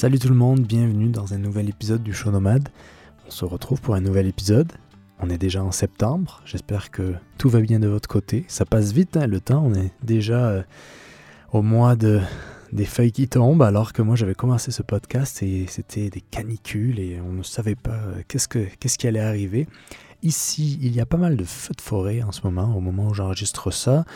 Salut 0.00 0.18
tout 0.18 0.30
le 0.30 0.34
monde, 0.34 0.62
bienvenue 0.62 1.10
dans 1.10 1.34
un 1.34 1.36
nouvel 1.36 1.68
épisode 1.68 2.02
du 2.02 2.14
Show 2.14 2.30
Nomade. 2.30 2.70
On 3.26 3.30
se 3.30 3.44
retrouve 3.44 3.82
pour 3.82 3.94
un 3.94 4.00
nouvel 4.00 4.26
épisode. 4.26 4.72
On 5.18 5.28
est 5.28 5.36
déjà 5.36 5.62
en 5.62 5.72
septembre, 5.72 6.40
j'espère 6.46 6.90
que 6.90 7.12
tout 7.36 7.50
va 7.50 7.60
bien 7.60 7.80
de 7.80 7.86
votre 7.86 8.08
côté. 8.08 8.46
Ça 8.48 8.64
passe 8.64 8.92
vite 8.92 9.18
hein, 9.18 9.26
le 9.26 9.40
temps, 9.40 9.62
on 9.62 9.74
est 9.74 9.92
déjà 10.02 10.48
euh, 10.48 10.62
au 11.52 11.60
mois 11.60 11.96
de, 11.96 12.18
des 12.72 12.86
feuilles 12.86 13.12
qui 13.12 13.28
tombent, 13.28 13.60
alors 13.60 13.92
que 13.92 14.00
moi 14.00 14.16
j'avais 14.16 14.34
commencé 14.34 14.70
ce 14.70 14.82
podcast 14.82 15.42
et 15.42 15.66
c'était 15.68 16.08
des 16.08 16.22
canicules 16.22 16.98
et 16.98 17.20
on 17.20 17.34
ne 17.34 17.42
savait 17.42 17.74
pas 17.74 17.90
euh, 17.90 18.22
qu'est-ce, 18.26 18.48
que, 18.48 18.66
qu'est-ce 18.78 18.96
qui 18.96 19.06
allait 19.06 19.20
arriver. 19.20 19.68
Ici, 20.22 20.78
il 20.80 20.94
y 20.94 21.00
a 21.00 21.06
pas 21.06 21.18
mal 21.18 21.36
de 21.36 21.44
feux 21.44 21.74
de 21.76 21.80
forêt 21.82 22.22
en 22.22 22.32
ce 22.32 22.40
moment, 22.44 22.74
au 22.74 22.80
moment 22.80 23.08
où 23.08 23.14
j'enregistre 23.14 23.70
ça. 23.70 24.06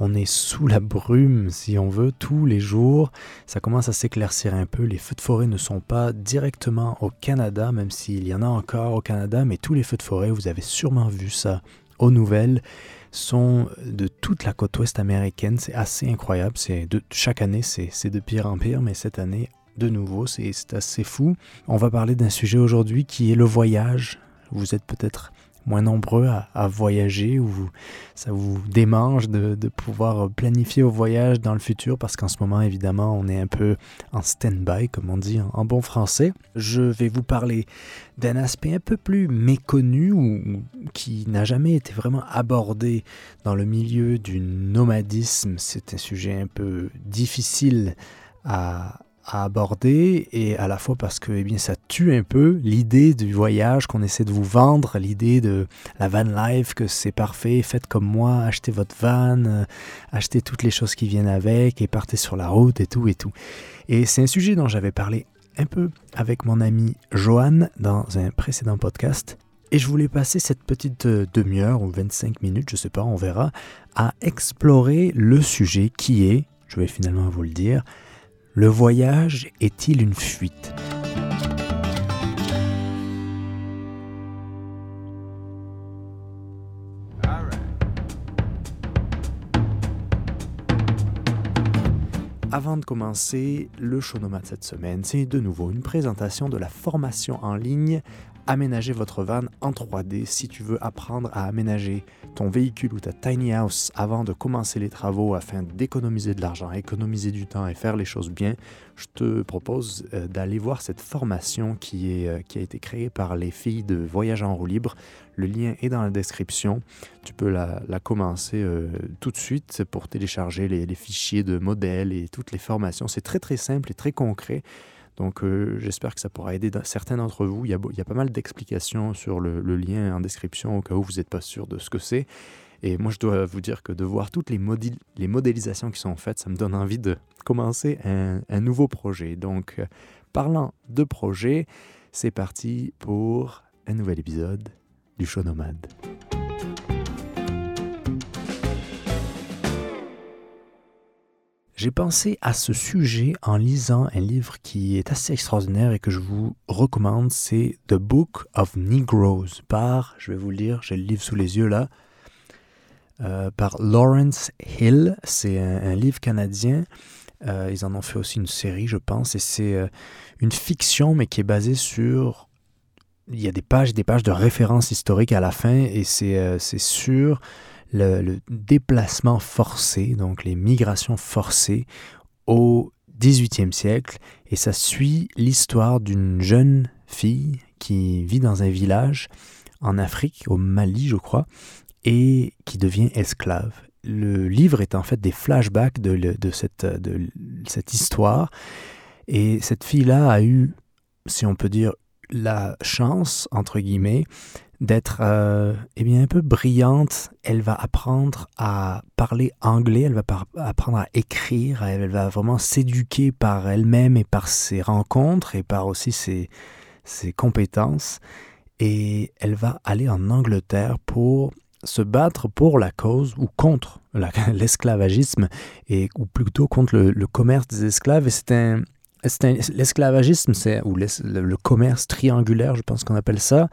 On 0.00 0.14
est 0.14 0.26
sous 0.26 0.68
la 0.68 0.78
brume, 0.78 1.50
si 1.50 1.76
on 1.76 1.88
veut, 1.88 2.12
tous 2.16 2.46
les 2.46 2.60
jours. 2.60 3.10
Ça 3.46 3.58
commence 3.58 3.88
à 3.88 3.92
s'éclaircir 3.92 4.54
un 4.54 4.64
peu. 4.64 4.84
Les 4.84 4.98
feux 4.98 5.16
de 5.16 5.20
forêt 5.20 5.48
ne 5.48 5.56
sont 5.56 5.80
pas 5.80 6.12
directement 6.12 6.96
au 7.00 7.10
Canada, 7.10 7.72
même 7.72 7.90
s'il 7.90 8.26
y 8.26 8.32
en 8.32 8.42
a 8.42 8.46
encore 8.46 8.94
au 8.94 9.00
Canada, 9.00 9.44
mais 9.44 9.56
tous 9.56 9.74
les 9.74 9.82
feux 9.82 9.96
de 9.96 10.02
forêt, 10.02 10.30
vous 10.30 10.46
avez 10.46 10.62
sûrement 10.62 11.08
vu 11.08 11.30
ça 11.30 11.62
aux 11.98 12.12
nouvelles, 12.12 12.62
sont 13.10 13.68
de 13.84 14.06
toute 14.06 14.44
la 14.44 14.52
côte 14.52 14.78
ouest 14.78 15.00
américaine. 15.00 15.58
C'est 15.58 15.74
assez 15.74 16.08
incroyable. 16.08 16.56
C'est 16.56 16.86
de, 16.86 17.02
chaque 17.10 17.42
année, 17.42 17.62
c'est 17.62 18.10
de 18.10 18.20
pire 18.20 18.46
en 18.46 18.56
pire, 18.56 18.80
mais 18.80 18.94
cette 18.94 19.18
année, 19.18 19.48
de 19.78 19.88
nouveau, 19.88 20.28
c'est 20.28 20.52
assez 20.74 21.02
fou. 21.02 21.34
On 21.66 21.76
va 21.76 21.90
parler 21.90 22.14
d'un 22.14 22.30
sujet 22.30 22.58
aujourd'hui 22.58 23.04
qui 23.04 23.32
est 23.32 23.36
le 23.36 23.44
voyage. 23.44 24.20
Vous 24.52 24.74
êtes 24.74 24.84
peut-être 24.84 25.32
moins 25.68 25.82
nombreux 25.82 26.26
à, 26.54 26.68
voyager 26.68 27.38
ou 27.38 27.70
ça 28.14 28.32
vous 28.32 28.58
démange 28.68 29.28
de, 29.28 29.68
pouvoir 29.68 30.30
planifier 30.30 30.82
vos 30.82 30.90
voyages 30.90 31.40
dans 31.40 31.52
le 31.52 31.58
futur? 31.58 31.98
Parce 31.98 32.16
qu'en 32.16 32.28
ce 32.28 32.36
moment, 32.40 32.60
évidemment, 32.60 33.16
on 33.16 33.28
est 33.28 33.38
un 33.38 33.46
peu 33.46 33.76
en 34.12 34.22
stand-by, 34.22 34.88
comme 34.88 35.10
on 35.10 35.18
dit 35.18 35.40
en, 35.52 35.64
bon 35.64 35.82
français. 35.82 36.32
Je 36.56 36.82
vais 36.82 37.08
vous 37.08 37.22
parler 37.22 37.66
d'un 38.16 38.36
aspect 38.36 38.74
un 38.74 38.80
peu 38.80 38.96
plus 38.96 39.28
méconnu 39.28 40.12
ou 40.12 40.62
qui 40.94 41.24
n'a 41.28 41.44
jamais 41.44 41.74
été 41.74 41.92
vraiment 41.92 42.22
abordé 42.30 43.04
dans 43.44 43.54
le 43.54 43.64
milieu 43.64 44.18
du 44.18 44.40
nomadisme. 44.40 45.54
C'est 45.58 45.94
un 45.94 45.98
sujet 45.98 46.40
un 46.40 46.46
peu 46.46 46.88
difficile 47.04 47.94
à, 48.44 49.00
à 49.28 49.44
aborder 49.44 50.28
et 50.32 50.56
à 50.56 50.68
la 50.68 50.78
fois 50.78 50.96
parce 50.96 51.18
que 51.18 51.32
eh 51.32 51.44
bien, 51.44 51.58
ça 51.58 51.74
tue 51.88 52.14
un 52.14 52.22
peu 52.22 52.58
l'idée 52.62 53.14
du 53.14 53.32
voyage 53.32 53.86
qu'on 53.86 54.02
essaie 54.02 54.24
de 54.24 54.32
vous 54.32 54.42
vendre, 54.42 54.98
l'idée 54.98 55.40
de 55.40 55.66
la 56.00 56.08
van 56.08 56.24
life, 56.24 56.74
que 56.74 56.86
c'est 56.86 57.12
parfait, 57.12 57.60
faites 57.62 57.86
comme 57.86 58.06
moi, 58.06 58.38
achetez 58.42 58.72
votre 58.72 58.96
van, 58.98 59.44
euh, 59.44 59.64
achetez 60.12 60.40
toutes 60.40 60.62
les 60.62 60.70
choses 60.70 60.94
qui 60.94 61.06
viennent 61.06 61.28
avec 61.28 61.82
et 61.82 61.86
partez 61.86 62.16
sur 62.16 62.36
la 62.36 62.48
route 62.48 62.80
et 62.80 62.86
tout 62.86 63.06
et 63.06 63.14
tout. 63.14 63.32
Et 63.88 64.06
c'est 64.06 64.22
un 64.22 64.26
sujet 64.26 64.56
dont 64.56 64.68
j'avais 64.68 64.92
parlé 64.92 65.26
un 65.58 65.66
peu 65.66 65.90
avec 66.14 66.44
mon 66.44 66.60
ami 66.60 66.94
Johan 67.12 67.68
dans 67.78 68.06
un 68.18 68.30
précédent 68.30 68.78
podcast. 68.78 69.36
Et 69.70 69.78
je 69.78 69.86
voulais 69.86 70.08
passer 70.08 70.38
cette 70.38 70.62
petite 70.62 71.04
euh, 71.04 71.26
demi-heure 71.34 71.82
ou 71.82 71.90
25 71.90 72.40
minutes, 72.40 72.70
je 72.70 72.76
sais 72.76 72.88
pas, 72.88 73.02
on 73.02 73.16
verra, 73.16 73.52
à 73.94 74.14
explorer 74.22 75.12
le 75.14 75.42
sujet 75.42 75.90
qui 75.94 76.24
est, 76.30 76.46
je 76.68 76.80
vais 76.80 76.86
finalement 76.86 77.28
vous 77.28 77.42
le 77.42 77.50
dire, 77.50 77.84
le 78.58 78.66
voyage 78.66 79.52
est-il 79.60 80.02
une 80.02 80.14
fuite? 80.14 80.74
Avant 92.50 92.76
de 92.76 92.84
commencer, 92.84 93.70
le 93.78 94.00
show 94.00 94.18
nomade 94.18 94.44
cette 94.44 94.64
semaine, 94.64 95.04
c'est 95.04 95.24
de 95.24 95.38
nouveau 95.38 95.70
une 95.70 95.82
présentation 95.82 96.48
de 96.48 96.56
la 96.56 96.68
formation 96.68 97.38
en 97.44 97.54
ligne 97.54 98.02
Aménager 98.50 98.94
votre 98.94 99.24
van 99.24 99.42
en 99.60 99.72
3D 99.72 100.24
si 100.24 100.48
tu 100.48 100.62
veux 100.62 100.82
apprendre 100.82 101.28
à 101.34 101.44
aménager 101.44 102.02
ton 102.34 102.48
véhicule 102.48 102.94
ou 102.94 102.98
ta 102.98 103.12
tiny 103.12 103.52
house 103.52 103.92
avant 103.94 104.24
de 104.24 104.32
commencer 104.32 104.80
les 104.80 104.88
travaux 104.88 105.34
afin 105.34 105.62
d'économiser 105.62 106.34
de 106.34 106.40
l'argent, 106.40 106.72
économiser 106.72 107.30
du 107.30 107.46
temps 107.46 107.66
et 107.66 107.74
faire 107.74 107.94
les 107.94 108.06
choses 108.06 108.30
bien, 108.30 108.54
je 108.96 109.04
te 109.14 109.42
propose 109.42 110.06
euh, 110.14 110.26
d'aller 110.28 110.58
voir 110.58 110.80
cette 110.80 111.02
formation 111.02 111.72
euh, 111.72 112.40
qui 112.40 112.58
a 112.58 112.62
été 112.62 112.78
créée 112.78 113.10
par 113.10 113.36
les 113.36 113.50
filles 113.50 113.84
de 113.84 113.96
Voyage 113.96 114.42
en 114.42 114.56
roue 114.56 114.64
libre. 114.64 114.94
Le 115.36 115.44
lien 115.44 115.74
est 115.82 115.90
dans 115.90 116.00
la 116.00 116.08
description. 116.08 116.80
Tu 117.24 117.34
peux 117.34 117.50
la, 117.50 117.82
commencer 118.02 118.62
euh, 118.62 118.88
tout 119.20 119.30
de 119.30 119.36
suite 119.36 119.84
pour 119.90 120.08
télécharger 120.08 120.68
les, 120.68 120.86
les 120.86 120.94
fichiers 120.94 121.42
de 121.42 121.58
modèles 121.58 122.14
et 122.14 122.30
toutes 122.30 122.52
les 122.52 122.58
formations. 122.58 123.08
C'est 123.08 123.20
très 123.20 123.40
très 123.40 123.58
simple 123.58 123.90
et 123.90 123.94
très 123.94 124.12
concret. 124.12 124.62
Donc 125.18 125.44
j'espère 125.78 126.14
que 126.14 126.20
ça 126.20 126.30
pourra 126.30 126.54
aider 126.54 126.70
certains 126.84 127.16
d'entre 127.16 127.44
vous. 127.44 127.64
Il 127.64 127.70
y, 127.70 127.74
a, 127.74 128.04
pas 128.04 128.14
mal 128.14 128.30
d'explications 128.30 129.14
sur 129.14 129.40
le, 129.40 129.76
lien 129.76 130.14
en 130.14 130.20
description 130.20 130.78
au 130.78 130.80
cas 130.80 130.94
où 130.94 131.02
vous 131.02 131.14
n'êtes 131.14 131.28
pas 131.28 131.40
sûr 131.40 131.66
de 131.66 131.78
ce 131.78 131.90
que 131.90 131.98
c'est. 131.98 132.26
Et 132.84 132.96
moi, 132.98 133.10
je 133.10 133.18
dois 133.18 133.44
vous 133.44 133.60
dire 133.60 133.82
que 133.82 133.92
de 133.92 134.04
voir 134.04 134.30
toutes 134.30 134.50
les, 134.50 134.60
les 135.16 135.26
modélisations 135.26 135.90
qui 135.90 135.98
sont 135.98 136.14
faites, 136.14 136.38
ça 136.38 136.48
me 136.48 136.54
donne 136.54 136.72
envie 136.72 137.00
de 137.00 137.16
commencer 137.44 137.98
un, 138.04 138.42
un 138.48 138.60
nouveau 138.60 138.86
projet. 138.86 139.34
Donc, 139.34 139.80
parlant 140.32 140.72
de 140.88 141.02
projet, 141.02 141.66
c'est 142.12 142.30
parti 142.30 142.94
pour 143.00 143.64
un 143.88 143.94
nouvel 143.94 144.20
épisode 144.20 144.68
du 145.18 145.26
Show 145.26 145.42
Nomade. 145.42 145.88
J'ai 151.78 151.92
pensé 151.92 152.38
à 152.40 152.54
ce 152.54 152.72
sujet 152.72 153.34
en 153.40 153.56
lisant 153.56 154.08
un 154.12 154.18
livre 154.18 154.56
qui 154.64 154.98
est 154.98 155.12
assez 155.12 155.32
extraordinaire 155.32 155.92
et 155.92 156.00
que 156.00 156.10
je 156.10 156.18
vous 156.18 156.56
recommande, 156.66 157.30
c'est 157.30 157.78
The 157.86 157.94
Book 157.94 158.46
of 158.54 158.74
Negroes 158.74 159.62
par, 159.68 160.16
je 160.18 160.32
vais 160.32 160.36
vous 160.36 160.50
le 160.50 160.56
lire, 160.56 160.80
j'ai 160.82 160.96
le 160.96 161.04
livre 161.04 161.22
sous 161.22 161.36
les 161.36 161.56
yeux 161.56 161.68
là, 161.68 161.88
euh, 163.20 163.52
par 163.56 163.80
Lawrence 163.80 164.50
Hill. 164.80 165.16
C'est 165.22 165.60
un, 165.60 165.94
livre 165.94 166.18
canadien. 166.18 166.82
Euh, 167.46 167.70
ils 167.72 167.84
en 167.84 167.94
ont 167.94 168.02
fait 168.02 168.18
aussi 168.18 168.40
une 168.40 168.48
série, 168.48 168.88
je 168.88 168.96
pense, 168.96 169.36
et 169.36 169.38
c'est 169.38 169.74
euh, 169.74 169.86
une 170.40 170.50
fiction, 170.50 171.14
mais 171.14 171.28
qui 171.28 171.42
est 171.42 171.44
basée 171.44 171.76
sur... 171.76 172.48
Il 173.28 173.40
y 173.40 173.46
a 173.46 173.52
des 173.52 173.62
pages, 173.62 173.94
des 173.94 174.02
pages 174.02 174.24
de 174.24 174.32
références 174.32 174.90
historiques 174.90 175.30
à 175.30 175.38
la 175.38 175.52
fin, 175.52 175.76
et 175.76 176.02
c'est 176.02 176.58
sur 176.58 177.40
le, 177.92 178.38
déplacement 178.48 179.38
forcé, 179.38 180.14
donc 180.14 180.44
les 180.44 180.54
migrations 180.54 181.16
forcées 181.16 181.86
au 182.46 182.92
XVIIIe 183.18 183.72
siècle, 183.72 184.18
et 184.46 184.56
ça 184.56 184.72
suit 184.72 185.28
l'histoire 185.36 186.00
d'une 186.00 186.40
jeune 186.40 186.90
fille 187.06 187.60
qui 187.78 188.24
vit 188.24 188.40
dans 188.40 188.62
un 188.62 188.70
village 188.70 189.28
en 189.80 189.98
Afrique, 189.98 190.44
au 190.48 190.56
Mali 190.56 191.08
je 191.08 191.16
crois, 191.16 191.46
et 192.04 192.54
qui 192.64 192.78
devient 192.78 193.10
esclave. 193.14 193.72
Le 194.04 194.48
livre 194.48 194.80
est 194.80 194.94
en 194.94 195.02
fait 195.02 195.20
des 195.20 195.32
flashbacks 195.32 196.00
de, 196.00 196.50
cette, 196.52 196.86
de 196.86 197.28
cette 197.66 197.92
histoire, 197.92 198.50
et 199.26 199.60
cette 199.60 199.84
fille-là 199.84 200.30
a 200.30 200.40
eu, 200.40 200.72
si 201.26 201.44
on 201.44 201.54
peut 201.54 201.68
dire, 201.68 201.92
la 202.30 202.76
chance, 202.82 203.48
entre 203.50 203.80
guillemets, 203.80 204.24
d'être 204.80 205.18
euh, 205.20 205.74
eh 205.96 206.04
bien 206.04 206.22
un 206.22 206.26
peu 206.26 206.40
brillante. 206.40 207.30
Elle 207.42 207.62
va 207.62 207.74
apprendre 207.74 208.46
à 208.56 209.02
parler 209.16 209.52
anglais, 209.60 210.02
elle 210.02 210.14
va 210.14 210.22
apprendre 210.56 210.98
à 210.98 211.08
écrire, 211.14 211.82
elle 211.82 212.08
va 212.08 212.28
vraiment 212.28 212.58
s'éduquer 212.58 213.32
par 213.32 213.68
elle-même 213.68 214.16
et 214.16 214.24
par 214.24 214.48
ses 214.48 214.82
rencontres 214.82 215.54
et 215.54 215.62
par 215.62 215.86
aussi 215.86 216.12
ses, 216.12 216.48
ses 217.04 217.32
compétences. 217.32 218.20
Et 218.78 219.32
elle 219.40 219.54
va 219.54 219.80
aller 219.84 220.08
en 220.08 220.30
Angleterre 220.30 220.98
pour 221.04 221.52
se 221.84 222.02
battre 222.02 222.48
pour 222.48 222.78
la 222.78 222.90
cause 222.92 223.34
ou 223.36 223.48
contre 223.56 224.00
l'esclavagisme 224.52 225.48
et 225.88 226.08
ou 226.16 226.26
plutôt 226.26 226.68
contre 226.68 226.96
le, 226.96 227.26
commerce 227.26 227.66
des 227.66 227.84
esclaves. 227.84 228.28
Et 228.28 228.30
c'est 228.30 228.52
un, 228.52 228.82
l'esclavagisme, 229.24 230.54
c'est 230.54 230.80
ou 230.84 230.94
le 230.94 231.56
commerce 231.56 232.06
triangulaire, 232.06 232.76
je 232.76 232.82
pense 232.82 233.02
qu'on 233.02 233.16
appelle 233.16 233.40
ça 233.40 233.68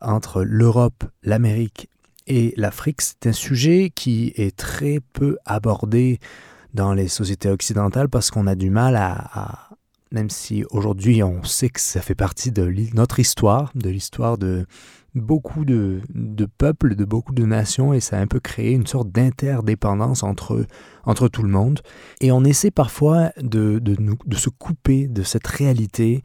entre 0.00 0.42
l'Europe, 0.42 1.04
l'Amérique 1.22 1.88
et 2.26 2.54
l'Afrique, 2.56 3.02
c'est 3.02 3.26
un 3.26 3.32
sujet 3.32 3.90
qui 3.94 4.32
est 4.36 4.56
très 4.56 5.00
peu 5.12 5.36
abordé 5.44 6.20
dans 6.74 6.94
les 6.94 7.08
sociétés 7.08 7.50
occidentales 7.50 8.08
parce 8.08 8.30
qu'on 8.30 8.46
a 8.46 8.54
du 8.54 8.70
mal 8.70 8.96
à, 8.96 9.70
même 10.12 10.30
si 10.30 10.64
aujourd'hui 10.70 11.22
on 11.22 11.42
sait 11.42 11.68
que 11.68 11.80
ça 11.80 12.00
fait 12.00 12.14
partie 12.14 12.52
de 12.52 12.72
notre 12.94 13.18
histoire, 13.18 13.72
de 13.74 13.90
l'histoire 13.90 14.38
de, 14.38 14.66
beaucoup 15.14 15.64
de, 15.64 16.00
peuples, 16.58 16.94
de 16.94 17.04
beaucoup 17.04 17.32
de 17.32 17.44
nations, 17.44 17.92
et 17.92 18.00
ça 18.00 18.18
a 18.18 18.20
un 18.20 18.26
peu 18.26 18.40
créé 18.40 18.72
une 18.72 18.86
sorte 18.86 19.10
d'interdépendance 19.10 20.22
entre, 20.22 20.66
entre 21.04 21.28
tout 21.28 21.42
le 21.42 21.48
monde. 21.48 21.80
Et 22.20 22.32
on 22.32 22.44
essaie 22.44 22.70
parfois 22.70 23.32
de, 23.40 23.78
de, 23.78 23.96
de 24.24 24.36
se 24.36 24.50
couper 24.50 25.06
de 25.08 25.22
cette 25.22 25.46
réalité 25.46 26.22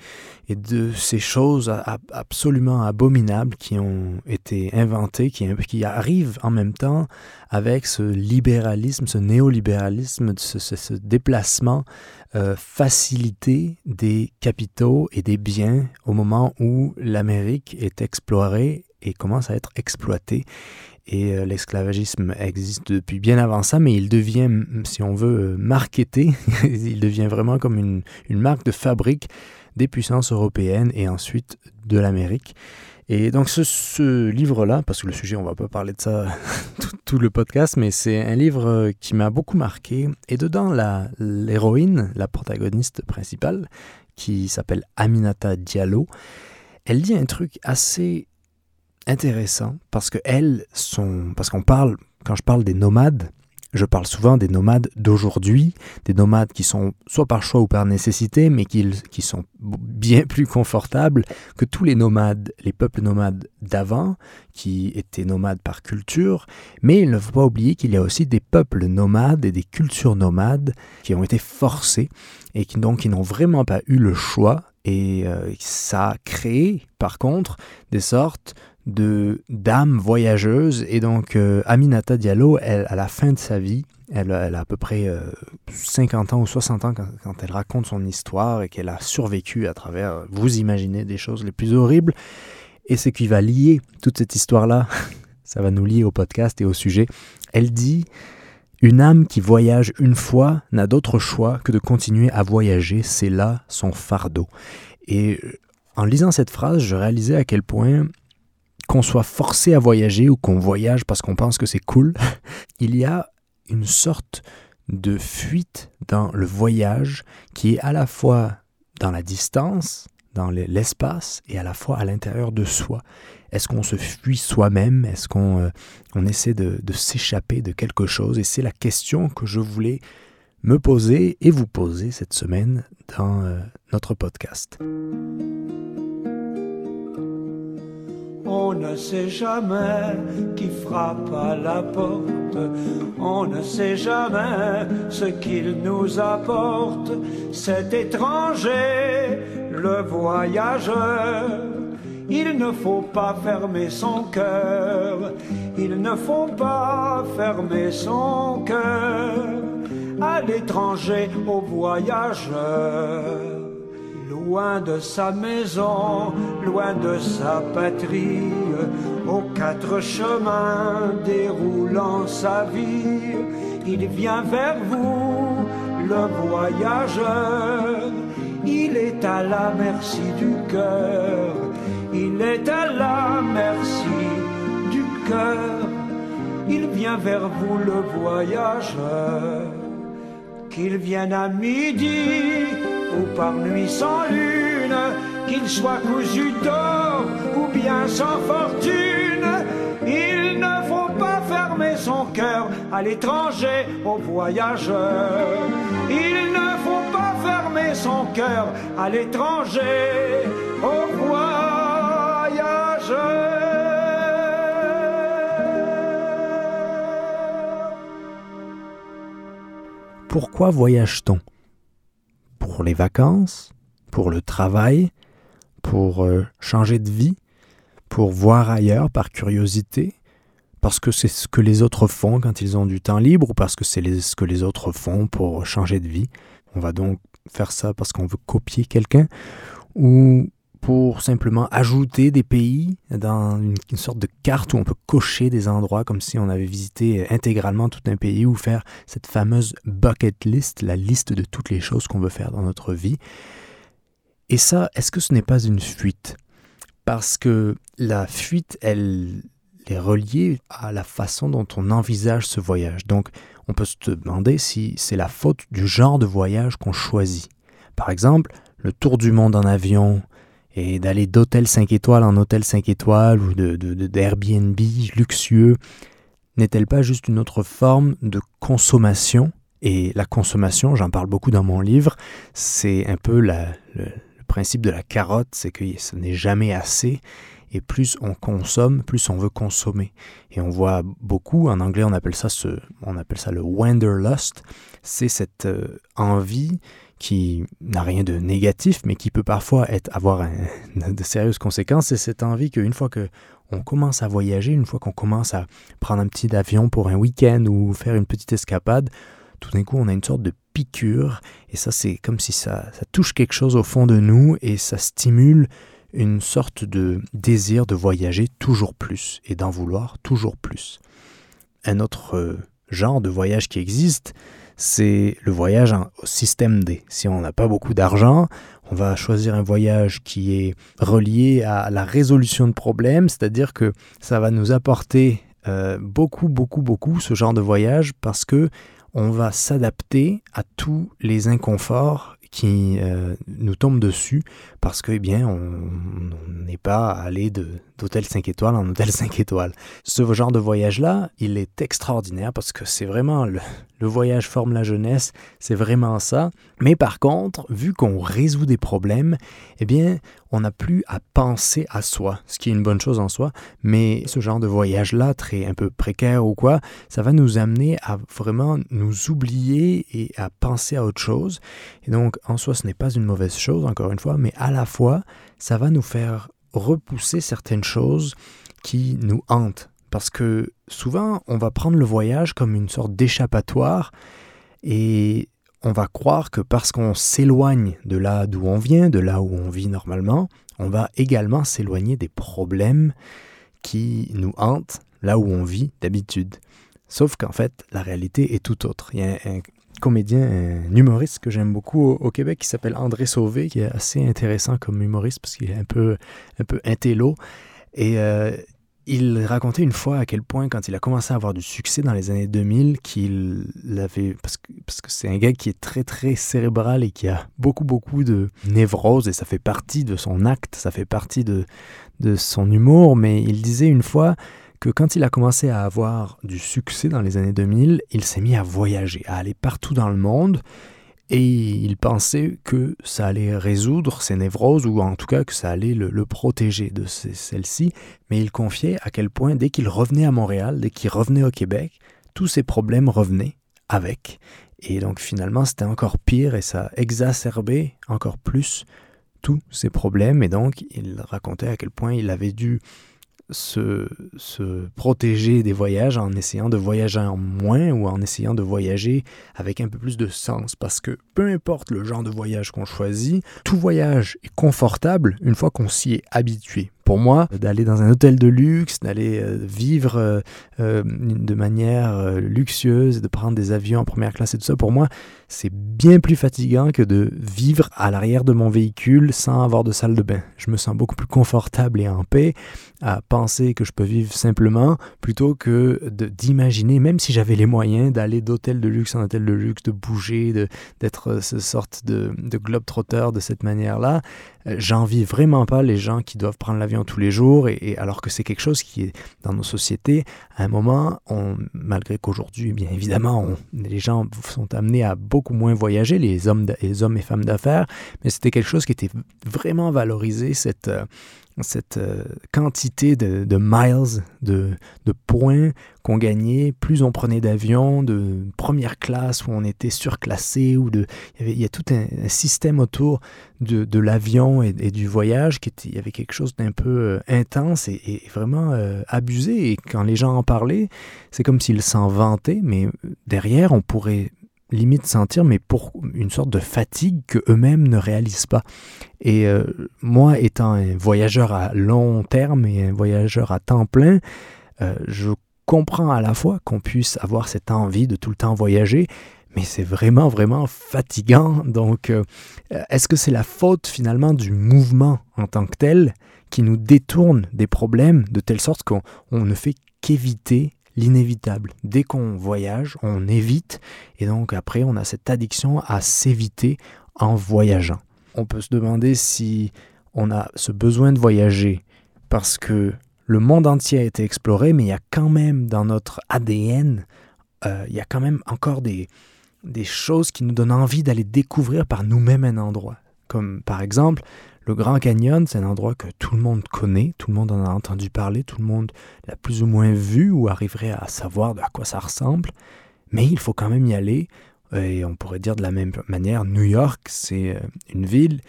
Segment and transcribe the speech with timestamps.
[0.48, 1.74] et de ces choses
[2.12, 7.08] absolument abominables qui ont été inventées, qui, qui arrivent en même temps
[7.50, 11.84] avec ce libéralisme, ce néolibéralisme, ce, ce, déplacement
[12.36, 19.50] euh, facilité des capitaux et des biens au moment où l'Amérique est explorée et commence
[19.50, 20.46] à être exploitée.
[21.08, 24.50] Et euh, l'esclavagisme existe depuis bien avant ça, mais il devient,
[24.86, 29.30] si on veut, euh, marketé, il devient vraiment comme une, marque de fabrique
[29.76, 32.56] des puissances européennes et ensuite de l'Amérique.
[33.08, 36.26] Et donc ce, livre-là, parce que le sujet, on va pas parler de ça
[37.06, 40.10] tout, le podcast, mais c'est un livre euh, qui m'a beaucoup marqué.
[40.28, 40.74] Et dedans,
[41.20, 43.70] l'héroïne, la, protagoniste principale,
[44.16, 46.08] qui s'appelle Aminata Diallo,
[46.86, 48.28] elle dit un truc assez
[49.08, 53.30] intéressant parce que elle, sont, parce qu'on parle, quand je parle des nomades,
[53.76, 55.74] je parle souvent des nomades d'aujourd'hui,
[56.06, 60.22] des nomades qui sont soit par choix ou par nécessité, mais qui, qui sont bien
[60.30, 61.26] plus confortables
[61.58, 64.16] que tous les nomades, les peuples nomades d'avant,
[64.54, 66.48] qui étaient nomades par culture.
[66.82, 69.64] Mais il ne faut pas oublier qu'il y a aussi des peuples nomades et des
[69.64, 70.74] cultures nomades
[71.04, 72.10] qui ont été forcés
[72.54, 74.64] et qui donc qui n'ont vraiment pas eu le choix.
[74.86, 77.58] Et euh, ça a créé, par contre,
[77.92, 78.54] des sortes
[78.86, 80.86] de dames voyageuses.
[80.90, 84.66] Et donc, euh, Aminata Diallo, elle, à la fin de sa vie, elle, a à
[84.66, 85.12] peu près
[85.68, 89.68] 50 euh, ans ou 60 ans quand, elle raconte son histoire et qu'elle a survécu
[89.68, 92.14] à travers, vous imaginez, des choses les plus horribles.
[92.88, 94.88] Et ce qui va lier toute cette histoire-là,
[95.44, 97.08] ça va nous lier au podcast et au sujet.
[97.52, 98.06] Elle dit
[98.84, 103.32] Une âme qui voyage une fois n'a d'autre choix que de continuer à voyager, c'est
[103.32, 104.48] là son fardeau.
[105.08, 105.40] Et
[105.96, 108.06] en lisant cette phrase, je réalisais à quel point
[108.96, 112.14] qu'on soit forcé à voyager ou qu'on voyage parce qu'on pense que c'est cool,
[112.80, 113.28] il y a
[113.68, 114.42] une sorte
[114.88, 118.60] de fuite dans le voyage qui est à la fois
[119.02, 123.02] dans la distance, dans l'espace et à la fois à l'intérieur de soi.
[123.52, 125.04] Est-ce qu'on se fuit soi-même?
[125.04, 128.40] Est-ce qu'on euh, essaie de, de s'échapper de quelque chose?
[128.40, 130.00] Et c'est la question que je voulais
[130.64, 132.86] me poser et vous poser cette semaine
[133.18, 133.60] dans euh,
[133.92, 134.80] notre podcast.
[138.46, 140.16] On ne sait jamais
[140.56, 142.58] qui frappe à la porte,
[143.20, 147.12] on ne sait jamais ce qu'il nous apporte,
[147.52, 149.40] cet étranger,
[149.72, 151.50] le voyageur.
[152.30, 155.34] Il ne faut pas fermer son cœur,
[155.78, 159.34] il ne faut pas fermer son cœur.
[160.22, 163.65] À l'étranger, au voyageur
[164.46, 166.34] loin de sa maison,
[166.64, 168.54] loin de sa patrie,
[169.28, 173.38] aux quatre chemins déroulant sa vie,
[173.88, 175.66] il vient vers vous,
[176.08, 178.12] le voyageur,
[178.66, 181.56] il est à la merci du cœur,
[182.14, 184.22] il est à la merci
[184.92, 185.88] du cœur,
[186.70, 189.62] il vient vers vous, le voyageur,
[190.70, 192.85] qu'il vienne à midi
[193.20, 194.96] ou par nuit sans lune,
[195.48, 197.26] qu'il soit cousu d'or
[197.56, 199.48] ou bien sans fortune.
[200.06, 205.68] Il ne faut pas fermer son cœur à l'étranger, aux voyageurs.
[206.10, 208.68] Il ne faut pas fermer son cœur
[208.98, 209.82] à l'étranger,
[210.84, 211.66] aux voyageurs.
[220.28, 221.40] Pourquoi voyage-t-on?
[222.76, 223.72] Pour les vacances,
[224.12, 225.10] pour le travail,
[225.82, 227.38] pour euh, changer de vie,
[228.10, 230.16] pour voir ailleurs par curiosité,
[230.82, 233.54] parce que c'est ce que les autres font quand ils ont du temps libre ou
[233.54, 236.28] parce que c'est ce que les autres font pour changer de vie.
[236.76, 239.30] On va donc faire ça parce qu'on veut copier quelqu'un
[239.96, 240.50] ou
[240.82, 245.68] pour simplement ajouter des pays dans une, sorte de carte où on peut cocher des
[245.68, 250.46] endroits comme si on avait visité intégralement tout un pays ou faire cette fameuse bucket
[250.46, 253.18] list, la liste de toutes les choses qu'on veut faire dans notre vie.
[254.50, 256.38] Et ça, est-ce que ce n'est pas une fuite?
[257.04, 259.44] Parce que la fuite, elle
[259.88, 263.06] est reliée à la façon dont on envisage ce voyage.
[263.08, 263.30] Donc,
[263.68, 267.50] on peut se demander si c'est la faute du genre de voyage qu'on choisit.
[267.96, 270.22] Par exemple, le tour du monde en avion,
[270.76, 275.78] et d'aller d'hôtel 5 étoiles en hôtel 5 étoiles ou d'Airbnb de, luxueux
[276.58, 279.52] n'est-elle pas juste une autre forme de consommation?
[279.82, 282.16] Et la consommation, j'en parle beaucoup dans mon livre,
[282.54, 283.54] c'est un peu le,
[284.48, 287.20] principe de la carotte, c'est que ce n'est jamais assez
[287.72, 290.14] et plus on consomme, plus on veut consommer.
[290.52, 292.48] Et on voit beaucoup, en anglais on appelle ça,
[293.02, 294.64] on appelle ça le wanderlust,
[295.02, 296.80] c'est cette euh, envie
[297.20, 300.48] qui n'a rien de négatif, mais qui peut parfois être, avoir
[300.96, 303.30] de sérieuses conséquences, c'est cette envie qu'une fois que
[303.72, 305.66] on commence à voyager, une fois qu'on commence à
[306.00, 309.10] prendre un petit avion pour un week-end ou faire une petite escapade,
[309.60, 312.92] tout d'un coup on a une sorte de piqûre, et ça c'est comme si ça,
[312.94, 315.68] ça touche quelque chose au fond de nous et ça stimule
[316.14, 321.00] une sorte de désir de voyager toujours plus et d'en vouloir toujours plus.
[321.84, 322.58] Un autre euh,
[322.90, 324.34] genre de voyage qui existe,
[324.78, 327.04] c'est le voyage au système D.
[327.08, 328.48] Si on n'a pas beaucoup d'argent,
[328.92, 333.94] on va choisir un voyage qui est relié à la résolution de problèmes, c'est-à-dire que
[334.20, 338.70] ça va nous apporter euh, beaucoup, beaucoup, beaucoup ce genre de voyage parce que
[339.14, 344.42] on va s'adapter à tous les inconforts qui euh, nous tombent dessus
[344.80, 345.90] parce que, eh bien, on
[346.66, 349.74] n'est pas allé d'hôtel 5 étoiles en hôtel 5 étoiles.
[350.04, 353.60] Ce genre de voyage-là, il est extraordinaire parce que c'est vraiment le,
[354.00, 356.52] le voyage forme la jeunesse, c'est vraiment ça.
[356.82, 359.38] Mais par contre, vu qu'on résout des problèmes,
[359.80, 360.18] eh bien,
[360.52, 363.52] on n'a plus à penser à soi, ce qui est une bonne chose en soi.
[363.84, 367.98] Mais ce genre de voyage-là, très un peu précaire ou quoi, ça va nous amener
[368.02, 371.60] à vraiment nous oublier et à penser à autre chose.
[372.04, 374.72] Et donc, en soi, ce n'est pas une mauvaise chose, encore une fois, mais à
[374.72, 375.24] la fois,
[375.58, 378.36] ça va nous faire repousser certaines choses
[378.84, 384.12] qui nous hantent parce que souvent, on va prendre le voyage comme une sorte d'échappatoire
[384.84, 385.50] et
[385.84, 389.54] on va croire que parce qu'on s'éloigne de là d'où on vient, de là où
[389.54, 393.14] on vit normalement, on va également s'éloigner des problèmes
[393.82, 396.56] qui nous hantent là où on vit d'habitude.
[397.08, 399.12] Sauf qu'en fait, la réalité est tout autre.
[399.14, 399.60] Il y a un,
[400.02, 404.26] comédien, un humoriste que j'aime beaucoup au, Québec qui s'appelle André Sauvé, qui est assez
[404.26, 406.18] intéressant comme humoriste parce qu'il est un peu,
[406.60, 407.36] un peu intello.
[407.94, 408.58] Et euh,
[409.08, 412.02] il racontait une fois à quel point, quand il a commencé à avoir du succès
[412.02, 414.36] dans les années 2000, qu'il avait.
[414.42, 417.48] Parce que c'est parce que un gars qui est très, très cérébral et qui a
[417.58, 421.66] beaucoup, beaucoup de névrose, et ça fait partie de son acte, ça fait partie de,
[422.20, 423.16] de son humour.
[423.16, 424.36] Mais il disait une fois
[424.80, 428.42] que quand il a commencé à avoir du succès dans les années 2000, il s'est
[428.42, 430.62] mis à voyager, à aller partout dans le monde
[431.30, 435.72] et il pensait que ça allait résoudre ses névroses, ou en tout cas que ça
[435.72, 437.94] allait le, protéger de celles-ci,
[438.30, 441.52] mais il confiait à quel point dès qu'il revenait à Montréal, dès qu'il revenait au
[441.52, 442.00] Québec,
[442.34, 443.58] tous ses problèmes revenaient
[443.90, 444.40] avec.
[444.80, 448.86] Et donc finalement c'était encore pire et ça exacerbait encore plus
[449.42, 450.44] tous ses problèmes.
[450.44, 452.82] Et donc il racontait à quel point il avait dû
[453.50, 458.64] se, se, protéger des voyages en essayant de voyager en moins ou en essayant de
[458.64, 459.24] voyager
[459.56, 460.76] avec un peu plus de sens.
[460.76, 465.56] Parce que peu importe le genre de voyage qu'on choisit, tout voyage est confortable une
[465.56, 469.58] fois qu'on s'y est habitué pour moi, d'aller dans un hôtel de luxe, d'aller euh,
[469.62, 470.42] vivre euh,
[470.80, 474.92] euh, de manière luxueuse, de prendre des avions en première classe et tout ça, pour
[474.92, 475.08] moi,
[475.48, 479.92] c'est bien plus fatigant que de vivre à l'arrière de mon véhicule sans avoir de
[479.92, 480.42] salle de bain.
[480.58, 482.54] Je me sens beaucoup plus confortable et en paix
[483.02, 488.12] à penser que je peux vivre simplement plutôt que d'imaginer, même si j'avais les moyens
[488.12, 490.54] d'aller d'hôtel de luxe en hôtel de luxe, de bouger,
[491.00, 494.22] d'être ce sorte de, de globe-trotteur de cette manière-là,
[494.66, 498.30] j'envie vraiment pas les gens qui doivent prendre l'avion tous les jours, et, alors que
[498.30, 500.24] c'est quelque chose qui est dans nos sociétés,
[500.56, 501.20] à un moment,
[501.74, 505.16] malgré qu'aujourd'hui, bien évidemment, les gens sont amenés à
[505.54, 507.88] moins voyager, les hommes, les hommes et femmes d'affaires,
[508.24, 509.10] mais c'était quelque chose qui était
[509.46, 511.06] vraiment valorisé, cette, euh,
[511.62, 514.76] cette euh, quantité de, miles, de,
[515.28, 515.72] points
[516.04, 521.06] qu'on gagnait, plus on prenait d'avions de première classe où on était surclassé, ou de,
[521.40, 523.22] il, y a tout un, système autour
[523.62, 527.20] de, l'avion et, du voyage qui était, il y avait quelque chose d'un peu euh,
[527.28, 528.74] intense et, vraiment
[529.08, 529.72] abusé.
[529.72, 530.90] Et quand les gens en parlaient,
[531.32, 532.88] c'est comme s'ils s'en vantaient, mais
[533.28, 534.32] derrière, on pourrait
[534.72, 538.64] limite sentir, mais pour une sorte de fatigue que eux-mêmes ne réalisent pas.
[539.22, 539.64] Et euh,
[540.02, 544.20] moi, étant un voyageur à long terme et un voyageur à temps plein,
[544.82, 545.32] euh, je
[545.66, 549.08] comprends à la fois qu'on puisse avoir cette envie de tout le temps voyager,
[549.56, 551.64] mais c'est vraiment, vraiment fatigant.
[551.66, 552.24] Donc, euh,
[552.90, 556.14] est-ce que c'est la faute finalement du mouvement en tant que tel
[556.50, 561.72] qui nous détourne des problèmes de telle sorte qu'on ne fait qu'éviter l'inévitable.
[561.84, 563.80] Dès qu'on voyage, on évite
[564.20, 566.78] et donc après on a cette addiction à s'éviter
[567.16, 568.00] en voyageant.
[568.34, 569.72] On peut se demander si
[570.14, 571.84] on a ce besoin de voyager
[572.30, 572.94] parce que
[573.26, 577.06] le monde entier a été exploré, mais il y a quand même dans notre ADN,
[577.66, 579.08] euh, il y a quand même encore des,
[579.64, 582.98] des choses qui nous donnent envie d'aller découvrir par nous-mêmes un endroit.
[583.28, 584.22] Comme par exemple
[584.68, 587.64] Le Grand Canyon, c'est un endroit que tout le monde connaît, tout le monde en
[587.64, 588.92] a entendu parler, tout le monde
[589.28, 592.50] l'a plus ou moins vu ou arriverait à savoir à quoi ça ressemble,
[593.12, 594.28] mais il faut quand même y aller.
[594.76, 597.60] Et on pourrait dire de la même manière, New York, c'est euh,
[597.94, 598.42] une ville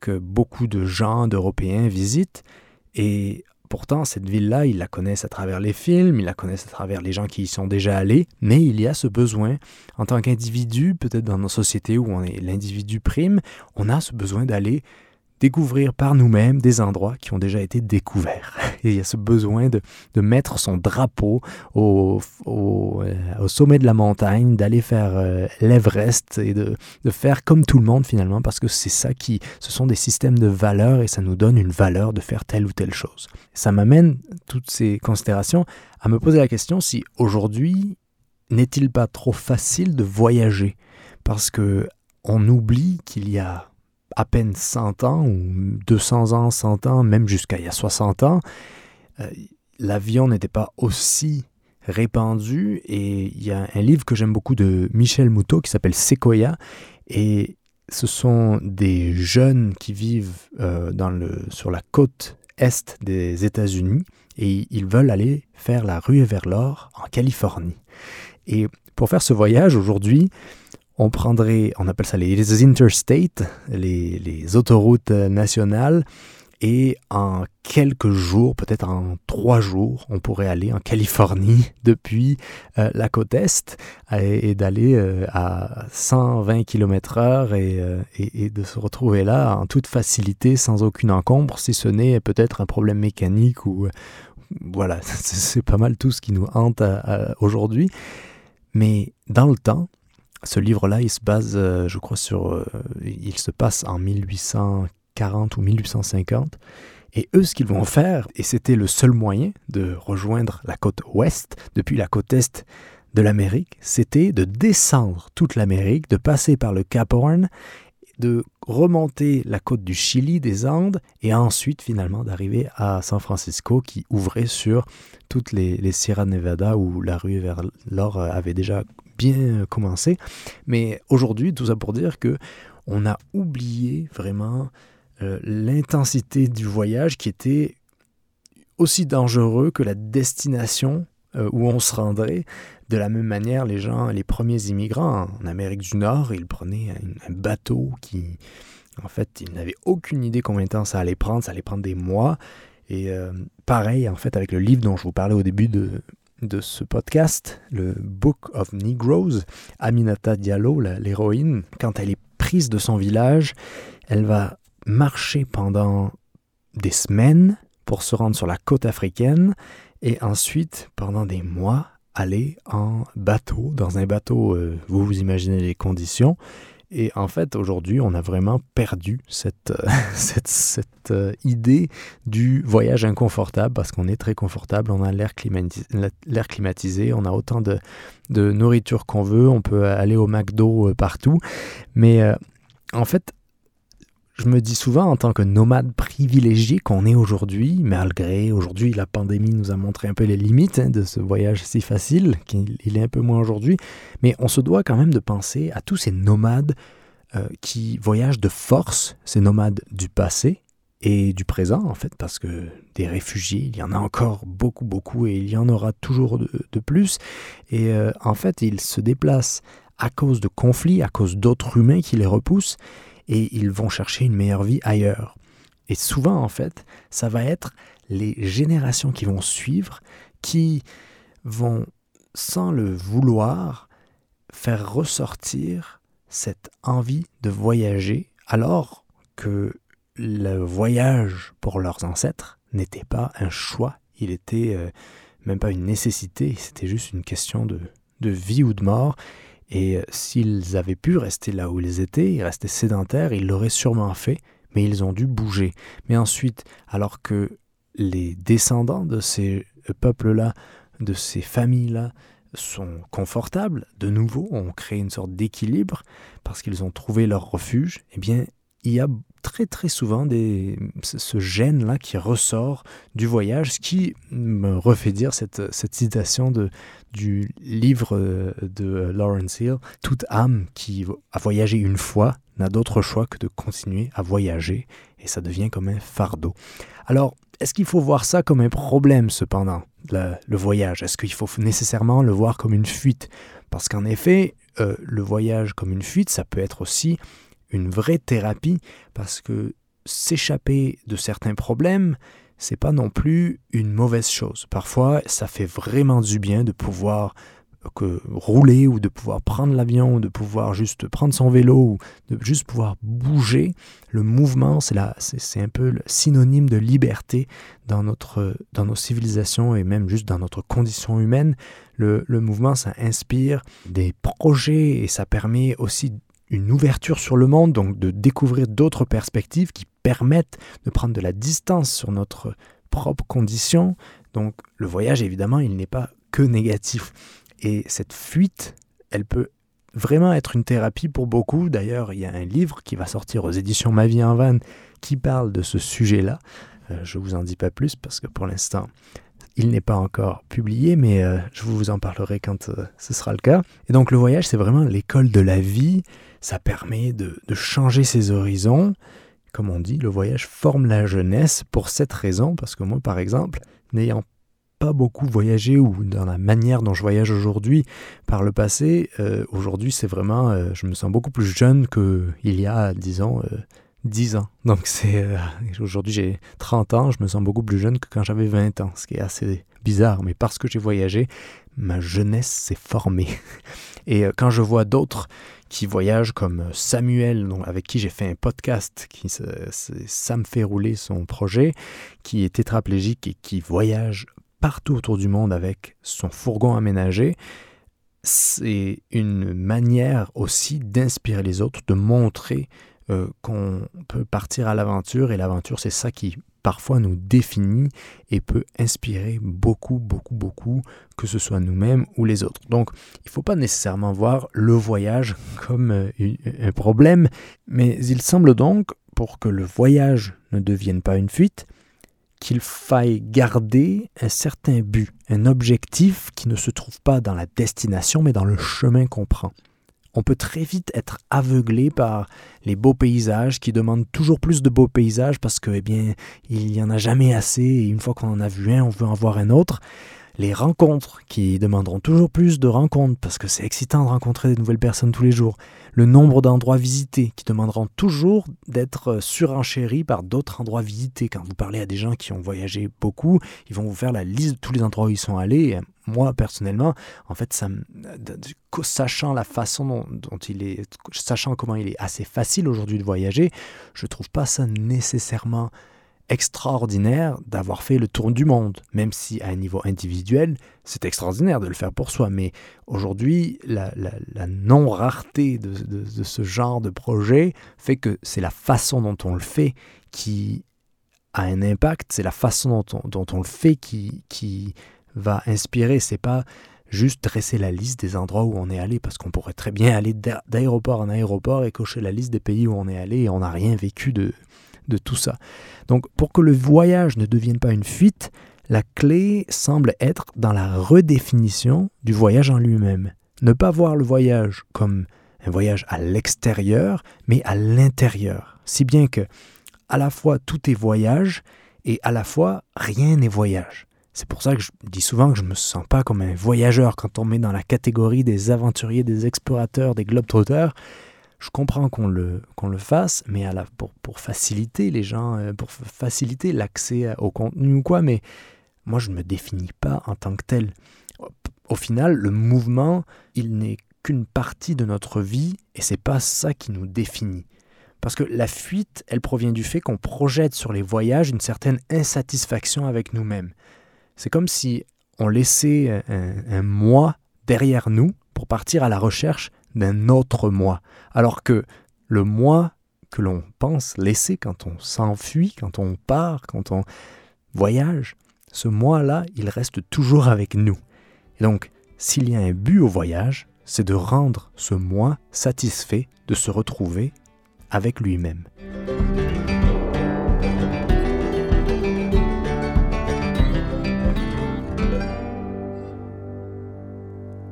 [0.00, 2.42] que beaucoup de gens, d'Européens visitent.
[2.96, 6.70] Et pourtant, cette ville-là, ils la connaissent à travers les films, ils la connaissent à
[6.70, 9.58] travers les gens qui y sont déjà allés, mais il y a ce besoin,
[9.96, 13.40] en tant qu'individu, peut-être dans nos sociétés où on est l'individu prime,
[13.76, 14.82] on a ce besoin d'aller
[15.40, 18.58] découvrir par nous-mêmes des endroits qui ont déjà été découverts.
[18.84, 19.80] Et il y a ce besoin de,
[20.14, 21.40] de mettre son drapeau
[21.74, 27.42] au, au, euh, sommet de la montagne, d'aller faire euh, l'Everest et de, de, faire
[27.44, 30.46] comme tout le monde finalement, parce que c'est ça qui, ce sont des systèmes de
[30.46, 33.28] valeurs et ça nous donne une valeur de faire telle ou telle chose.
[33.54, 35.64] Ça m'amène, toutes ces considérations,
[36.00, 37.96] à me poser la question si aujourd'hui,
[38.50, 40.76] n'est-il pas trop facile de voyager?
[41.24, 41.88] Parce que
[42.24, 43.69] on oublie qu'il y a
[44.16, 48.22] à peine 100 ans, ou 200 ans, 100 ans, même jusqu'à il y a 60
[48.22, 48.40] ans,
[49.20, 49.30] euh,
[49.78, 51.44] l'avion n'était pas aussi
[51.82, 52.80] répandu.
[52.84, 56.56] Et il y a un livre que j'aime beaucoup de Michel Moutot qui s'appelle Sequoia.
[57.08, 57.56] Et
[57.88, 60.92] ce sont des jeunes qui vivent euh,
[61.50, 64.04] sur la côte est des États-Unis
[64.36, 67.76] et ils veulent aller faire la rue vers l'or en Californie.
[68.46, 70.28] Et pour faire ce voyage aujourd'hui,
[71.00, 76.04] on prendrait, on appelle ça les interstates, les, autoroutes nationales,
[76.60, 82.36] et en quelques jours, peut-être en trois jours, on pourrait aller en Californie depuis
[82.78, 83.78] euh, la côte Est
[84.12, 89.86] et, d'aller euh, à 120 km/h euh, et, et, de se retrouver là en toute
[89.86, 93.88] facilité, sans aucune encombre, si ce n'est peut-être un problème mécanique ou
[94.60, 96.82] voilà, c'est pas mal tout ce qui nous hante
[97.40, 97.88] aujourd'hui.
[98.74, 99.88] Mais dans le temps,
[100.42, 102.52] ce livre-là, il se base, euh, je crois, sur.
[102.52, 102.64] Euh,
[103.02, 106.58] il se passe en 1840 ou 1850.
[107.14, 111.02] Et eux, ce qu'ils vont faire, et c'était le seul moyen de rejoindre la côte
[111.12, 112.64] ouest depuis la côte est
[113.14, 117.48] de l'Amérique, c'était de descendre toute l'Amérique, de passer par le Cap Horn,
[118.20, 123.80] de remonter la côte du Chili, des Andes, et ensuite finalement d'arriver à San Francisco
[123.80, 124.84] qui ouvrait sur
[125.28, 128.84] toutes les, les Sierra Nevada où la rue vers l'or avait déjà
[129.20, 130.16] bien commencé.
[130.66, 132.38] Mais aujourd'hui, tout ça pour dire que
[132.86, 134.68] on a oublié vraiment
[135.22, 137.74] euh, l'intensité du voyage qui était
[138.78, 141.06] aussi dangereux que la destination
[141.36, 142.44] euh, où on se rendrait.
[142.88, 146.92] De la même manière, les gens, les premiers immigrants en Amérique du Nord, ils prenaient
[147.28, 148.38] un, bateau qui,
[149.04, 151.82] en fait, ils n'avaient aucune idée combien de temps ça allait prendre, ça allait prendre
[151.82, 152.36] des mois.
[152.88, 153.30] Et euh,
[153.64, 156.02] pareil, en fait, avec le livre dont je vous parlais au début de,
[156.42, 159.40] de ce podcast, le Book of Negroes,
[159.78, 163.54] Aminata Diallo, l'héroïne, quand elle est prise de son village,
[164.08, 166.12] elle va marcher pendant
[166.74, 169.54] des semaines pour se rendre sur la côte africaine
[170.02, 175.60] et ensuite, pendant des mois, aller en bateau, dans un bateau, euh, vous vous imaginez
[175.60, 176.36] les conditions,
[176.92, 181.88] et en fait, aujourd'hui, on a vraiment perdu cette, euh, cette, euh, idée
[182.26, 185.86] du voyage inconfortable parce qu'on est très confortable, on a l'air climatisé,
[186.48, 187.78] climatisé, on a autant de,
[188.30, 191.38] nourriture qu'on veut, on peut aller au McDo euh, partout.
[191.94, 192.22] Mais
[192.92, 193.32] en fait,
[194.40, 199.04] je me dis souvent en tant que nomade privilégié qu'on est aujourd'hui, malgré aujourd'hui la
[199.06, 202.96] pandémie nous a montré un peu les limites hein, de ce voyage si facile, qu'il
[202.96, 203.76] est un peu moins aujourd'hui,
[204.22, 206.74] mais on se doit quand même de penser à tous ces nomades
[207.34, 210.62] euh, qui voyagent de force, ces nomades du passé
[211.02, 214.86] et du présent en fait, parce que des réfugiés, il y en a encore beaucoup,
[214.86, 217.18] beaucoup, et il y en aura toujours de, plus,
[217.68, 219.60] et euh, en fait ils se déplacent
[219.98, 222.78] à cause de conflits, à cause d'autres humains qui les repoussent,
[223.30, 225.38] et ils vont chercher une meilleure vie ailleurs.
[225.88, 227.72] Et souvent, en fait, ça va être
[228.10, 230.00] les générations qui vont suivre
[230.42, 230.82] qui
[231.44, 231.86] vont,
[232.34, 233.88] sans le vouloir,
[234.52, 239.04] faire ressortir cette envie de voyager alors
[239.36, 239.74] que
[240.16, 244.90] le voyage pour leurs ancêtres n'était pas un choix, il était euh,
[245.44, 247.80] même pas une nécessité, c'était juste une question de,
[248.20, 249.16] de vie ou de mort.
[249.70, 253.68] Et euh, s'ils avaient pu rester là où ils étaient, ils restaient sédentaires, ils l'auraient
[253.68, 254.38] sûrement fait,
[254.74, 255.72] mais ils ont dû bouger.
[256.08, 257.58] Mais ensuite, alors que
[257.94, 259.66] les descendants de ces
[260.00, 260.54] peuples-là,
[261.00, 262.12] de ces familles-là,
[262.54, 266.02] sont confortables, de nouveau, ont créé une sorte d'équilibre
[266.42, 268.44] parce qu'ils ont trouvé leur refuge, eh bien,
[268.82, 269.06] il y a
[269.42, 270.26] très très souvent
[271.02, 275.62] ce gène-là qui ressort du voyage, ce qui me refait dire cette,
[275.94, 276.70] citation de,
[277.12, 283.00] du livre euh, de Lawrence Hill, Toute âme qui a voyagé une fois n'a d'autre
[283.00, 284.86] choix que de continuer à voyager.
[285.18, 286.54] et ça devient comme un fardeau.
[287.06, 291.02] Alors, est-ce qu'il faut voir ça comme un problème cependant, le, voyage?
[291.02, 293.28] Est-ce qu'il faut nécessairement le voir comme une fuite?
[293.70, 297.18] Parce qu'en effet, euh, le voyage comme une fuite, ça peut être aussi
[297.70, 298.78] une vraie thérapie,
[299.14, 302.16] parce que s'échapper de certains problèmes,
[302.58, 304.66] c'est pas non plus une mauvaise chose.
[304.68, 307.34] Parfois, ça fait vraiment du bien de pouvoir
[307.94, 311.98] que rouler ou de pouvoir prendre l'avion ou de pouvoir juste prendre son vélo ou
[312.28, 313.74] de juste pouvoir bouger.
[314.10, 317.48] Le mouvement, c'est, c'est, un peu le synonyme de liberté
[317.86, 321.56] dans, notre, dans nos civilisations et même juste dans notre condition humaine.
[321.94, 326.12] Le, le mouvement, ça inspire des projets et ça permet aussi
[326.50, 331.20] une ouverture sur le monde, donc de découvrir d'autres perspectives qui permettent de prendre de
[331.20, 332.54] la distance sur notre
[332.90, 333.96] propre condition.
[334.34, 337.12] Donc le voyage, évidemment, il n'est pas que négatif.
[337.60, 338.74] Et cette fuite,
[339.10, 339.48] elle peut
[339.94, 341.68] vraiment être une thérapie pour beaucoup.
[341.68, 344.58] D'ailleurs, il y a un livre qui va sortir aux éditions Ma vie en van
[345.00, 346.38] qui parle de ce sujet-là.
[346.90, 348.88] Euh, je ne vous en dis pas plus parce que pour l'instant,
[349.60, 353.32] il n'est pas encore publié, mais euh, je vous en parlerai quand euh, ce sera
[353.32, 353.60] le cas.
[353.88, 356.02] Et donc le voyage, c'est vraiment l'école de la vie.
[356.40, 358.94] Ça permet de, changer ses horizons.
[359.52, 363.18] Comme on dit, le voyage forme la jeunesse pour cette raison, parce que moi, par
[363.18, 363.60] exemple,
[363.92, 364.22] n'ayant
[364.78, 367.84] pas beaucoup voyagé ou dans la manière dont je voyage aujourd'hui
[368.26, 372.66] par le passé, euh, aujourd'hui c'est vraiment, je me sens beaucoup plus jeune qu'il y
[372.66, 373.42] a, disons,
[374.04, 374.48] 10 ans.
[374.64, 375.36] Donc c'est euh,
[375.80, 378.92] aujourd'hui j'ai 30 ans, je me sens beaucoup plus jeune que quand j'avais 20 ans,
[378.94, 381.28] ce qui est assez bizarre, mais parce que j'ai voyagé,
[381.76, 383.28] ma jeunesse s'est formée.
[384.06, 385.28] Et quand je vois d'autres
[385.68, 390.96] qui voyagent comme Samuel, avec qui j'ai fait un podcast, qui ça me fait rouler
[390.96, 391.74] son projet,
[392.22, 394.26] qui est tétraplégique et qui voyage
[394.60, 397.36] partout autour du monde avec son fourgon aménagé,
[398.22, 402.68] c'est une manière aussi d'inspirer les autres, de montrer
[403.10, 407.88] euh, qu'on peut partir à l'aventure et l'aventure c'est ça qui parfois nous définit
[408.30, 410.82] et peut inspirer beaucoup, beaucoup, beaucoup,
[411.16, 412.60] que ce soit nous-mêmes ou les autres.
[412.68, 412.90] Donc
[413.24, 416.10] il ne faut pas nécessairement voir le voyage comme euh,
[416.60, 417.28] un problème,
[417.66, 421.66] mais il semble donc, pour que le voyage ne devienne pas une fuite,
[422.40, 427.46] qu'il faille garder un certain but, un objectif qui ne se trouve pas dans la
[427.56, 429.52] destination mais dans le chemin qu'on prend.
[430.14, 432.28] On peut très vite être aveuglé par
[432.64, 436.14] les beaux paysages qui demandent toujours plus de beaux paysages parce que eh bien
[436.48, 438.90] il n'y en a jamais assez et une fois qu'on en a vu un, on
[438.90, 439.80] veut en voir un autre
[440.40, 444.58] les rencontres qui demanderont toujours plus de rencontres parce que c'est excitant de rencontrer de
[444.58, 445.58] nouvelles personnes tous les jours,
[445.92, 451.28] le nombre d'endroits visités qui demanderont toujours d'être surenchéris par d'autres endroits visités.
[451.28, 454.24] Quand vous parlez à des gens qui ont voyagé beaucoup, ils vont vous faire la
[454.24, 455.78] liste de tous les endroits où ils sont allés.
[456.10, 456.94] Moi, personnellement,
[457.28, 457.58] en fait,
[458.82, 463.50] sachant la façon dont, il est, sachant comment il est assez facile aujourd'hui de voyager,
[463.94, 465.70] je trouve pas ça nécessairement
[466.30, 471.58] extraordinaire d'avoir fait le tour du monde, même si à un niveau individuel, c'est extraordinaire
[471.58, 472.30] de le faire pour soi.
[472.30, 472.52] Mais
[472.86, 473.92] aujourd'hui, la,
[474.46, 479.74] non-rareté de, ce genre de projet fait que c'est la façon dont on le fait
[480.12, 480.64] qui
[481.32, 484.74] a un impact, c'est la façon dont on, le fait qui
[485.14, 486.00] va inspirer.
[486.00, 486.44] C'est pas
[486.88, 489.96] juste dresser la liste des endroits où on est allé, parce qu'on pourrait très bien
[489.96, 490.14] aller
[490.48, 493.40] d'aéroport en aéroport et cocher la liste des pays où on est allé et on
[493.40, 494.32] n'a rien vécu de,
[494.88, 495.38] de tout ça.
[495.88, 498.30] Donc pour que le voyage ne devienne pas une fuite,
[498.68, 503.12] la clé semble être dans la redéfinition du voyage en lui-même.
[503.42, 505.06] Ne pas voir le voyage comme
[505.44, 508.60] un voyage à l'extérieur, mais à l'intérieur.
[508.64, 509.26] Si bien que
[509.88, 511.42] à la fois tout est voyage
[511.84, 513.86] et à la fois rien n'est voyage.
[514.12, 516.96] C'est pour ça que je dis souvent que je me sens pas comme un voyageur
[516.96, 520.74] quand on met dans la catégorie des aventuriers, des explorateurs, des globetrotters
[521.40, 525.52] je comprends qu'on le, le fasse, mais à la, pour, pour faciliter les gens, euh,
[525.52, 528.20] pour faciliter l'accès au contenu ou quoi, mais
[528.84, 530.74] moi je ne me définis pas en tant que tel.
[531.68, 536.52] Au final, le mouvement, il n'est qu'une partie de notre vie et c'est pas ça
[536.52, 537.46] qui nous définit.
[538.00, 541.78] Parce que la fuite, elle provient du fait qu'on projette sur les voyages une certaine
[541.90, 543.52] insatisfaction avec nous-mêmes.
[544.20, 544.84] C'est comme si
[545.18, 550.82] on laissait un, un moi derrière nous pour partir à la recherche d'un autre moi.
[551.12, 551.64] Alors que
[552.06, 552.72] le moi
[553.10, 556.84] que l'on pense laisser quand on s'enfuit, quand on part, quand on
[557.54, 558.14] voyage,
[558.52, 560.76] ce moi-là, il reste toujours avec nous.
[561.38, 566.10] Et donc, s'il y a un but au voyage, c'est de rendre ce moi satisfait
[566.26, 567.14] de se retrouver
[567.70, 568.44] avec lui-même.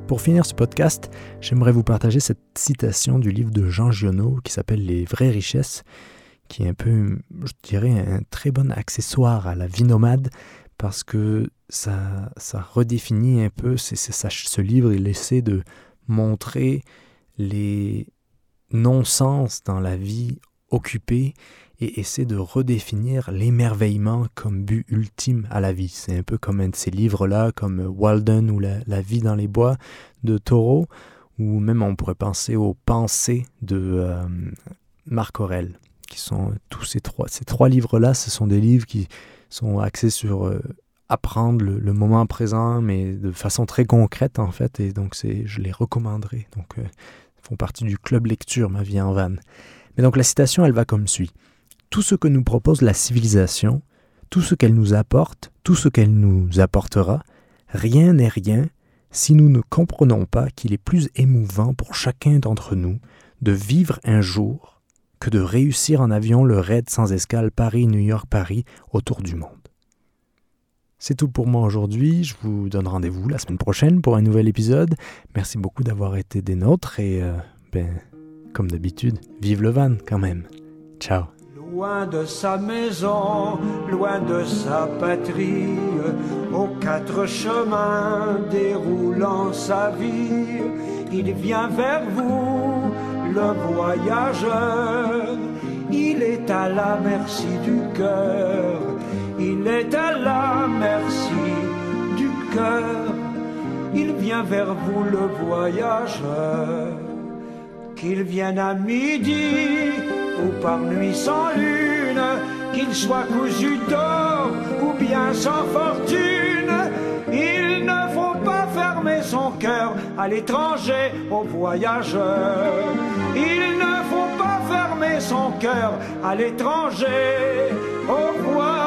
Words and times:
Pour 0.09 0.21
finir 0.21 0.43
ce 0.43 0.55
podcast, 0.55 1.11
j'aimerais 1.39 1.71
vous 1.71 1.83
partager 1.83 2.19
cette 2.19 2.41
citation 2.57 3.19
du 3.19 3.29
livre 3.29 3.51
de 3.51 3.69
Jean 3.69 3.91
Giono 3.91 4.39
qui 4.43 4.51
s'appelle 4.51 4.83
Les 4.83 5.05
vraies 5.05 5.29
richesses, 5.29 5.83
qui 6.47 6.63
est 6.63 6.67
un 6.67 6.73
peu, 6.73 7.19
je 7.45 7.53
dirais, 7.61 7.91
un 7.91 8.21
très 8.31 8.49
bon 8.49 8.71
accessoire 8.71 9.45
à 9.45 9.53
la 9.53 9.67
vie 9.67 9.83
nomade 9.83 10.31
parce 10.79 11.03
que 11.03 11.51
ça, 11.69 12.31
ça 12.37 12.59
redéfinit 12.59 13.43
un 13.43 13.51
peu, 13.51 13.77
ce 13.77 14.61
livre, 14.61 14.91
il 14.93 15.07
essaie 15.07 15.43
de 15.43 15.61
montrer 16.07 16.81
les 17.37 18.07
non-sens 18.71 19.63
dans 19.63 19.79
la 19.79 19.95
vie 19.95 20.39
occupée 20.71 21.35
et 21.81 21.99
essaie 21.99 22.25
de 22.25 22.35
redéfinir 22.35 23.31
l'émerveillement 23.31 24.27
comme 24.35 24.63
but 24.63 24.85
ultime 24.89 25.47
à 25.49 25.61
la 25.61 25.71
vie. 25.71 25.87
C'est 25.87 26.17
un 26.17 26.23
peu 26.23 26.37
comme 26.37 26.59
un 26.59 26.69
de 26.69 26.75
ces 26.75 26.91
livres-là, 26.91 27.51
comme 27.53 27.79
Walden 27.79 28.51
ou 28.51 28.59
la, 28.59 29.01
vie 29.01 29.21
dans 29.21 29.35
les 29.35 29.47
bois 29.47 29.77
de 30.23 30.37
Thoreau, 30.37 30.87
ou 31.37 31.59
même 31.59 31.81
on 31.81 31.95
pourrait 31.95 32.15
penser 32.15 32.55
aux 32.55 32.75
pensées 32.85 33.45
de 33.61 33.77
euh, 33.77 34.23
Marc 35.05 35.39
Aurel, 35.39 35.79
qui 36.09 36.19
sont 36.19 36.53
tous 36.69 36.83
ces 36.83 36.99
trois. 36.99 37.27
Ces 37.29 37.45
trois 37.45 37.69
livres-là, 37.69 38.13
ce 38.13 38.29
sont 38.29 38.47
des 38.47 38.59
livres 38.59 38.85
qui 38.85 39.07
sont 39.49 39.79
axés 39.79 40.09
sur 40.09 40.47
euh, 40.47 40.61
apprendre 41.07 41.63
le, 41.63 41.93
moment 41.93 42.25
présent, 42.25 42.81
mais 42.81 43.13
de 43.13 43.31
façon 43.31 43.65
très 43.65 43.85
concrète 43.85 44.37
en 44.37 44.51
fait, 44.51 44.81
et 44.81 44.91
donc 44.91 45.15
je 45.23 45.61
les 45.61 45.71
recommanderais. 45.71 46.47
Donc, 46.57 46.77
euh, 46.77 46.83
font 47.41 47.55
partie 47.55 47.85
du 47.85 47.97
club 47.97 48.25
lecture, 48.25 48.69
ma 48.69 48.83
vie 48.83 48.99
en 48.99 49.13
vanne. 49.13 49.39
Mais 49.95 50.03
donc 50.03 50.17
la 50.17 50.23
citation, 50.23 50.65
elle 50.65 50.73
va 50.73 50.83
comme 50.83 51.07
suit 51.07 51.31
tout 51.89 52.01
ce 52.01 52.15
que 52.15 52.27
nous 52.27 52.43
propose 52.43 52.81
la 52.81 52.93
civilisation, 52.93 53.81
tout 54.29 54.41
ce 54.41 54.55
qu'elle 54.55 54.75
nous 54.75 54.93
apporte, 54.93 55.51
tout 55.63 55.75
ce 55.75 55.89
qu'elle 55.89 56.13
nous 56.13 56.59
apportera, 56.59 57.23
rien 57.69 58.13
n'est 58.13 58.27
rien 58.27 58.65
si 59.11 59.33
nous 59.33 59.49
ne 59.49 59.61
comprenons 59.61 60.25
pas 60.25 60.49
qu'il 60.49 60.73
est 60.73 60.77
plus 60.77 61.09
émouvant 61.15 61.73
pour 61.73 61.95
chacun 61.95 62.39
d'entre 62.39 62.75
nous 62.75 62.99
de 63.41 63.51
vivre 63.51 63.99
un 64.03 64.21
jour 64.21 64.81
que 65.19 65.29
de 65.29 65.39
réussir 65.39 66.01
en 66.01 66.11
avion 66.11 66.45
le 66.45 66.59
raid 66.59 66.89
sans 66.89 67.11
escale 67.11 67.51
Paris-New 67.51 67.99
York-Paris 67.99 68.65
autour 68.91 69.21
du 69.21 69.35
monde. 69.35 69.49
C'est 70.97 71.15
tout 71.15 71.29
pour 71.29 71.47
moi 71.47 71.61
aujourd'hui. 71.63 72.23
Je 72.23 72.35
vous 72.41 72.69
donne 72.69 72.87
rendez-vous 72.87 73.27
la 73.29 73.37
semaine 73.37 73.57
prochaine 73.57 74.01
pour 74.01 74.15
un 74.15 74.21
nouvel 74.21 74.47
épisode. 74.47 74.95
Merci 75.35 75.57
beaucoup 75.57 75.83
d'avoir 75.83 76.17
été 76.17 76.41
des 76.41 76.55
nôtres 76.55 76.99
et, 76.99 77.21
euh, 77.23 77.33
ben, 77.71 77.99
comme 78.53 78.69
d'habitude, 78.69 79.19
vive 79.41 79.61
le 79.61 79.69
van 79.69 79.95
quand 80.05 80.19
même. 80.19 80.43
Ciao. 80.99 81.38
Loin 81.71 82.07
de 82.07 82.25
sa 82.25 82.57
maison, 82.57 83.59
loin 83.91 84.19
de 84.19 84.43
sa 84.43 84.87
patrie, 84.99 85.77
aux 86.51 86.69
quatre 86.81 87.27
chemins 87.27 88.37
déroulant 88.49 89.53
sa 89.53 89.91
vie, 89.91 90.63
il 91.11 91.31
vient 91.33 91.67
vers 91.67 92.01
vous, 92.15 92.91
le 93.35 93.73
voyageur. 93.73 95.37
Il 95.91 96.23
est 96.23 96.49
à 96.49 96.69
la 96.69 96.97
merci 97.03 97.47
du 97.63 97.79
cœur, 97.95 98.79
il 99.39 99.67
est 99.67 99.93
à 99.93 100.17
la 100.17 100.67
merci 100.67 101.45
du 102.17 102.29
cœur. 102.51 103.13
Il 103.93 104.13
vient 104.13 104.43
vers 104.43 104.73
vous, 104.73 105.03
le 105.03 105.45
voyageur, 105.45 106.97
qu'il 107.95 108.23
vienne 108.23 108.57
à 108.57 108.73
midi 108.73 110.18
ou 110.43 110.49
par 110.61 110.79
nuit 110.79 111.15
sans 111.15 111.49
lune, 111.55 112.21
qu'il 112.73 112.93
soit 112.93 113.25
cousu 113.25 113.77
d'or 113.89 114.51
ou 114.81 114.93
bien 114.93 115.33
sans 115.33 115.65
fortune, 115.73 116.73
il 117.31 117.85
ne 117.85 118.13
faut 118.13 118.37
pas 118.43 118.67
fermer 118.73 119.21
son 119.21 119.51
cœur 119.59 119.93
à 120.17 120.27
l'étranger, 120.27 121.11
aux 121.31 121.43
voyageurs. 121.43 122.73
Il 123.35 123.77
ne 123.77 124.03
faut 124.09 124.29
pas 124.37 124.59
fermer 124.69 125.19
son 125.19 125.51
cœur 125.59 125.93
à 126.23 126.35
l'étranger, 126.35 127.07
aux 128.07 128.33
voyageurs. 128.51 128.79